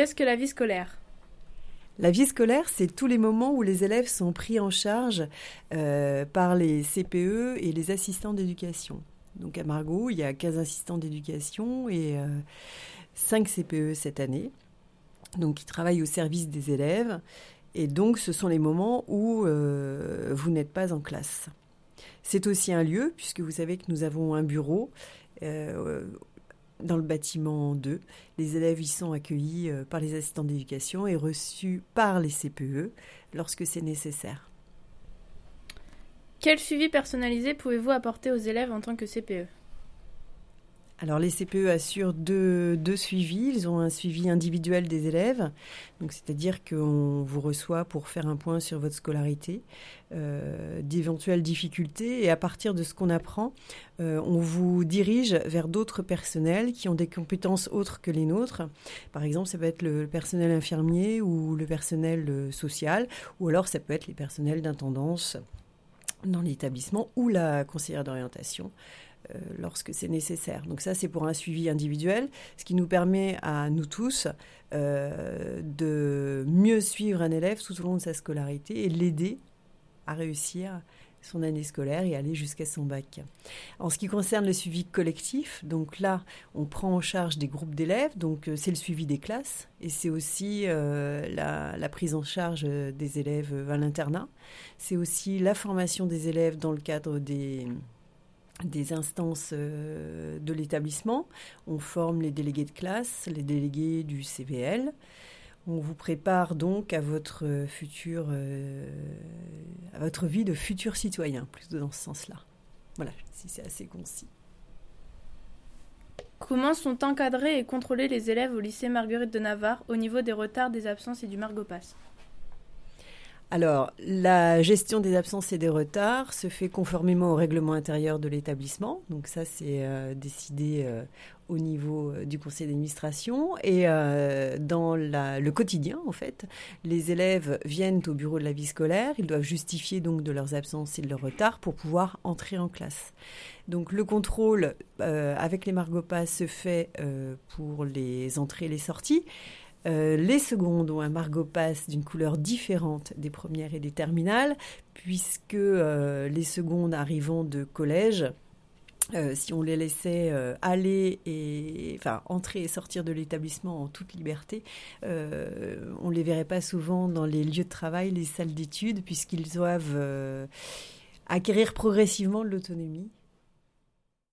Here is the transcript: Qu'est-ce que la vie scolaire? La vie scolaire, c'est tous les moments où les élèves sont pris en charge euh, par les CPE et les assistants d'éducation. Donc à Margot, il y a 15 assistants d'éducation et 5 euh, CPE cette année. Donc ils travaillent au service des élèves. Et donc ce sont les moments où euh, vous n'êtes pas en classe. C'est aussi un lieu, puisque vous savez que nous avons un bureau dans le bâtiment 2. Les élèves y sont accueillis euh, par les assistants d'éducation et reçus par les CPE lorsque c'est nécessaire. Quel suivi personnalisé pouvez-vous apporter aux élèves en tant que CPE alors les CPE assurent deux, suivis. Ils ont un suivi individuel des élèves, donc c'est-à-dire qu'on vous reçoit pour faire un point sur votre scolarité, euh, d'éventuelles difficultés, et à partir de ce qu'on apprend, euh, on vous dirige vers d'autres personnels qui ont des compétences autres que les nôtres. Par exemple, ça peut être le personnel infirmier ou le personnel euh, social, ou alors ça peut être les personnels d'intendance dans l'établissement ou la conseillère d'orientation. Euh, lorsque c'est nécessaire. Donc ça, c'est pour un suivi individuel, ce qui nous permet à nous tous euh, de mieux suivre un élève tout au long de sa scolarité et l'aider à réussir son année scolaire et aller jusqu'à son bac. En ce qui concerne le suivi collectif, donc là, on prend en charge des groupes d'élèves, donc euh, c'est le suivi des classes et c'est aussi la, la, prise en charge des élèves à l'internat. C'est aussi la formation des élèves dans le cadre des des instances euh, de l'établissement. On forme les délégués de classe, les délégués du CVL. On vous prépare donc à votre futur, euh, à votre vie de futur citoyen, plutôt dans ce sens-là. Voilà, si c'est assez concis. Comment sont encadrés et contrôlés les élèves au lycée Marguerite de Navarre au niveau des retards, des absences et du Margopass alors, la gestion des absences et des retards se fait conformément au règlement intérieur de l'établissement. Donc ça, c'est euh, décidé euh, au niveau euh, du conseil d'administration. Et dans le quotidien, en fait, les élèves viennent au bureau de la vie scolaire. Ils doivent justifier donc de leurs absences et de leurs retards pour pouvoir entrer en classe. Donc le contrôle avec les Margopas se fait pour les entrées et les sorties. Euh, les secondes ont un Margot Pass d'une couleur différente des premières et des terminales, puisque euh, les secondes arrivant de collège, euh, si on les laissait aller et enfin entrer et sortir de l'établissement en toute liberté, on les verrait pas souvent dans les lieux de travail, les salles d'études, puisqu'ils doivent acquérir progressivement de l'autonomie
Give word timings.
Qu'est-ce 0.00 0.14
que 0.14 0.24
la 0.24 0.34
vie 0.34 0.48
scolaire? 0.48 0.96
La 1.98 2.10
vie 2.10 2.24
scolaire, 2.24 2.70
c'est 2.70 2.86
tous 2.86 3.06
les 3.06 3.18
moments 3.18 3.52
où 3.52 3.60
les 3.60 3.84
élèves 3.84 4.08
sont 4.08 4.32
pris 4.32 4.58
en 4.58 4.70
charge 4.70 5.24
euh, 5.74 6.24
par 6.24 6.54
les 6.54 6.82
CPE 6.82 7.58
et 7.58 7.70
les 7.70 7.90
assistants 7.90 8.32
d'éducation. 8.32 9.02
Donc 9.36 9.58
à 9.58 9.64
Margot, 9.64 10.08
il 10.08 10.16
y 10.16 10.22
a 10.22 10.32
15 10.32 10.56
assistants 10.56 10.96
d'éducation 10.96 11.90
et 11.90 12.16
5 13.12 13.46
euh, 13.46 13.62
CPE 13.62 13.94
cette 13.94 14.20
année. 14.20 14.50
Donc 15.36 15.60
ils 15.60 15.66
travaillent 15.66 16.00
au 16.00 16.06
service 16.06 16.48
des 16.48 16.70
élèves. 16.70 17.20
Et 17.74 17.86
donc 17.86 18.16
ce 18.16 18.32
sont 18.32 18.48
les 18.48 18.58
moments 18.58 19.04
où 19.06 19.44
euh, 19.44 20.30
vous 20.32 20.50
n'êtes 20.50 20.72
pas 20.72 20.94
en 20.94 21.00
classe. 21.00 21.50
C'est 22.22 22.46
aussi 22.46 22.72
un 22.72 22.84
lieu, 22.84 23.12
puisque 23.18 23.40
vous 23.40 23.50
savez 23.50 23.76
que 23.76 23.84
nous 23.88 24.02
avons 24.02 24.32
un 24.32 24.44
bureau 24.44 24.90
dans 26.82 26.96
le 26.96 27.02
bâtiment 27.02 27.74
2. 27.74 28.00
Les 28.38 28.56
élèves 28.56 28.80
y 28.80 28.86
sont 28.86 29.12
accueillis 29.12 29.70
euh, 29.70 29.84
par 29.84 30.00
les 30.00 30.14
assistants 30.14 30.44
d'éducation 30.44 31.06
et 31.06 31.16
reçus 31.16 31.82
par 31.94 32.20
les 32.20 32.30
CPE 32.30 32.92
lorsque 33.34 33.66
c'est 33.66 33.82
nécessaire. 33.82 34.50
Quel 36.40 36.58
suivi 36.58 36.88
personnalisé 36.88 37.54
pouvez-vous 37.54 37.90
apporter 37.90 38.30
aux 38.32 38.36
élèves 38.36 38.72
en 38.72 38.80
tant 38.80 38.96
que 38.96 39.04
CPE 39.04 39.46
alors 41.02 41.18
les 41.18 41.30
CPE 41.30 41.68
assurent 41.68 42.12
deux, 42.12 42.78
suivis. 42.94 43.52
Ils 43.54 43.68
ont 43.68 43.78
un 43.78 43.88
suivi 43.88 44.28
individuel 44.28 44.86
des 44.86 45.06
élèves, 45.06 45.50
donc 45.98 46.12
c'est-à-dire 46.12 46.62
qu'on 46.62 47.22
vous 47.22 47.40
reçoit 47.40 47.86
pour 47.86 48.08
faire 48.08 48.26
un 48.26 48.36
point 48.36 48.60
sur 48.60 48.78
votre 48.78 48.94
scolarité, 48.94 49.62
euh, 50.12 50.82
d'éventuelles 50.82 51.42
difficultés, 51.42 52.24
et 52.24 52.30
à 52.30 52.36
partir 52.36 52.74
de 52.74 52.82
ce 52.82 52.92
qu'on 52.92 53.08
apprend, 53.08 53.54
euh, 54.00 54.20
on 54.26 54.40
vous 54.40 54.84
dirige 54.84 55.34
vers 55.46 55.68
d'autres 55.68 56.02
personnels 56.02 56.72
qui 56.72 56.88
ont 56.90 56.94
des 56.94 57.06
compétences 57.06 57.68
autres 57.72 58.02
que 58.02 58.10
les 58.10 58.26
nôtres. 58.26 58.62
Par 59.12 59.24
exemple, 59.24 59.48
ça 59.48 59.56
peut 59.56 59.64
être 59.64 59.82
le 59.82 60.06
personnel 60.06 60.50
infirmier 60.50 61.22
ou 61.22 61.56
le 61.56 61.64
personnel 61.64 62.26
euh, 62.28 62.52
social, 62.52 63.08
ou 63.40 63.48
alors 63.48 63.68
ça 63.68 63.80
peut 63.80 63.94
être 63.94 64.06
les 64.06 64.14
personnels 64.14 64.60
d'intendance 64.60 65.38
dans 66.26 66.42
l'établissement 66.42 67.08
ou 67.16 67.30
la 67.30 67.64
conseillère 67.64 68.04
d'orientation. 68.04 68.70
Euh, 69.34 69.38
lorsque 69.58 69.92
c'est 69.92 70.08
nécessaire. 70.08 70.64
Donc 70.66 70.80
ça, 70.80 70.94
c'est 70.94 71.08
pour 71.08 71.26
un 71.26 71.34
suivi 71.34 71.68
individuel, 71.68 72.30
ce 72.56 72.64
qui 72.64 72.74
nous 72.74 72.86
permet 72.86 73.36
à 73.42 73.68
nous 73.70 73.84
tous 73.84 74.26
euh, 74.72 75.60
de 75.62 76.44
mieux 76.48 76.80
suivre 76.80 77.20
un 77.22 77.30
élève 77.30 77.62
tout 77.62 77.78
au 77.80 77.84
long 77.84 77.94
de 77.94 78.00
sa 78.00 78.14
scolarité 78.14 78.84
et 78.84 78.88
l'aider 78.88 79.38
à 80.06 80.14
réussir 80.14 80.80
son 81.22 81.42
année 81.42 81.62
scolaire 81.62 82.02
et 82.04 82.16
aller 82.16 82.34
jusqu'à 82.34 82.64
son 82.64 82.84
bac. 82.84 83.20
En 83.78 83.90
ce 83.90 83.98
qui 83.98 84.06
concerne 84.06 84.46
le 84.46 84.54
suivi 84.54 84.84
collectif, 84.84 85.62
donc 85.64 86.00
là, 86.00 86.24
on 86.54 86.64
prend 86.64 86.94
en 86.94 87.02
charge 87.02 87.36
des 87.36 87.46
groupes 87.46 87.74
d'élèves, 87.74 88.16
donc 88.16 88.48
euh, 88.48 88.56
c'est 88.56 88.70
le 88.70 88.76
suivi 88.76 89.04
des 89.04 89.18
classes 89.18 89.68
et 89.82 89.90
c'est 89.90 90.10
aussi 90.10 90.64
la, 90.64 91.76
la, 91.76 91.88
prise 91.90 92.14
en 92.14 92.22
charge 92.22 92.62
des 92.62 93.18
élèves 93.18 93.70
à 93.70 93.76
l'internat. 93.76 94.28
C'est 94.78 94.96
aussi 94.96 95.38
la 95.38 95.54
formation 95.54 96.06
des 96.06 96.28
élèves 96.28 96.56
dans 96.56 96.72
le 96.72 96.80
cadre 96.80 97.18
des 97.18 97.66
des 98.64 98.92
instances 98.92 99.50
euh, 99.52 100.38
de 100.38 100.52
l'établissement. 100.52 101.28
On 101.66 101.78
forme 101.78 102.22
les 102.22 102.30
délégués 102.30 102.64
de 102.64 102.70
classe, 102.70 103.26
les 103.26 103.42
délégués 103.42 104.02
du 104.02 104.22
CVL. 104.22 104.92
On 105.66 105.78
vous 105.78 105.94
prépare 105.94 106.54
donc 106.54 106.92
à 106.92 107.00
votre 107.00 107.66
futur, 107.68 108.26
euh, 108.30 108.86
à 109.94 109.98
votre 109.98 110.26
vie 110.26 110.44
de 110.44 110.54
futur 110.54 110.96
citoyen, 110.96 111.46
plutôt 111.52 111.78
dans 111.78 111.90
ce 111.90 112.02
sens-là. 112.04 112.36
Voilà, 112.96 113.12
si 113.32 113.48
c'est 113.48 113.66
assez 113.66 113.86
concis. 113.86 114.26
Comment 116.38 116.72
sont 116.72 117.04
encadrés 117.04 117.58
et 117.58 117.64
contrôlés 117.64 118.08
les 118.08 118.30
élèves 118.30 118.54
au 118.54 118.60
lycée 118.60 118.88
Marguerite 118.88 119.30
de 119.30 119.38
Navarre 119.38 119.84
au 119.88 119.96
niveau 119.96 120.22
des 120.22 120.32
retards, 120.32 120.70
des 120.70 120.86
absences 120.86 121.22
et 121.22 121.26
du 121.26 121.36
Margopass 121.36 121.94
alors, 123.52 123.90
la 123.98 124.62
gestion 124.62 125.00
des 125.00 125.16
absences 125.16 125.52
et 125.52 125.58
des 125.58 125.68
retards 125.68 126.32
se 126.32 126.48
fait 126.48 126.68
conformément 126.68 127.32
au 127.32 127.34
règlement 127.34 127.72
intérieur 127.72 128.20
de 128.20 128.28
l'établissement. 128.28 129.02
Donc 129.10 129.26
ça, 129.26 129.44
c'est 129.44 129.84
euh, 129.84 130.14
décidé 130.14 130.82
euh, 130.84 131.02
au 131.48 131.58
niveau 131.58 132.12
euh, 132.12 132.24
du 132.24 132.38
conseil 132.38 132.68
d'administration. 132.68 133.56
Et 133.64 133.86
dans 134.60 134.94
le 134.94 135.50
quotidien, 135.50 135.98
en 136.06 136.12
fait, 136.12 136.46
les 136.84 137.10
élèves 137.10 137.58
viennent 137.64 138.02
au 138.06 138.14
bureau 138.14 138.38
de 138.38 138.44
la 138.44 138.52
vie 138.52 138.66
scolaire. 138.66 139.14
Ils 139.18 139.26
doivent 139.26 139.42
justifier 139.42 140.00
donc 140.00 140.22
de 140.22 140.30
leurs 140.30 140.54
absences 140.54 141.00
et 141.00 141.02
de 141.02 141.08
leurs 141.08 141.20
retards 141.20 141.58
pour 141.58 141.74
pouvoir 141.74 142.20
entrer 142.22 142.56
en 142.56 142.68
classe. 142.68 143.12
Donc 143.66 143.90
le 143.90 144.04
contrôle 144.04 144.74
avec 145.00 145.66
les 145.66 145.72
Margopas 145.72 146.26
se 146.26 146.46
fait 146.46 146.90
pour 147.56 147.84
les 147.84 148.38
entrées 148.38 148.66
et 148.66 148.68
les 148.68 148.78
sorties. 148.78 149.24
Euh, 149.86 150.16
les 150.16 150.38
secondes 150.38 150.90
ont 150.90 151.00
un 151.00 151.08
Margot 151.08 151.44
Pass 151.44 151.88
d'une 151.88 152.04
couleur 152.04 152.36
différente 152.36 153.12
des 153.16 153.30
premières 153.30 153.74
et 153.74 153.80
des 153.80 153.90
terminales, 153.90 154.56
puisque 154.94 155.54
euh, 155.54 156.28
les 156.28 156.44
secondes 156.44 156.94
arrivant 156.94 157.44
de 157.44 157.64
collège, 157.64 158.26
euh, 159.14 159.34
si 159.34 159.52
on 159.52 159.62
les 159.62 159.76
laissait 159.76 160.32
aller 160.62 161.18
et 161.26 161.96
enfin 161.98 162.22
entrer 162.26 162.62
et 162.62 162.68
sortir 162.68 163.02
de 163.02 163.12
l'établissement 163.12 163.82
en 163.82 163.88
toute 163.88 164.12
liberté, 164.12 164.62
on 165.02 166.10
les 166.10 166.22
verrait 166.22 166.44
pas 166.44 166.60
souvent 166.60 167.08
dans 167.08 167.26
les 167.26 167.42
lieux 167.42 167.64
de 167.64 167.68
travail, 167.68 168.10
les 168.10 168.24
salles 168.24 168.54
d'études, 168.54 169.02
puisqu'ils 169.02 169.50
doivent 169.50 169.98
acquérir 171.26 171.74
progressivement 171.74 172.44
de 172.44 172.50
l'autonomie 172.50 173.08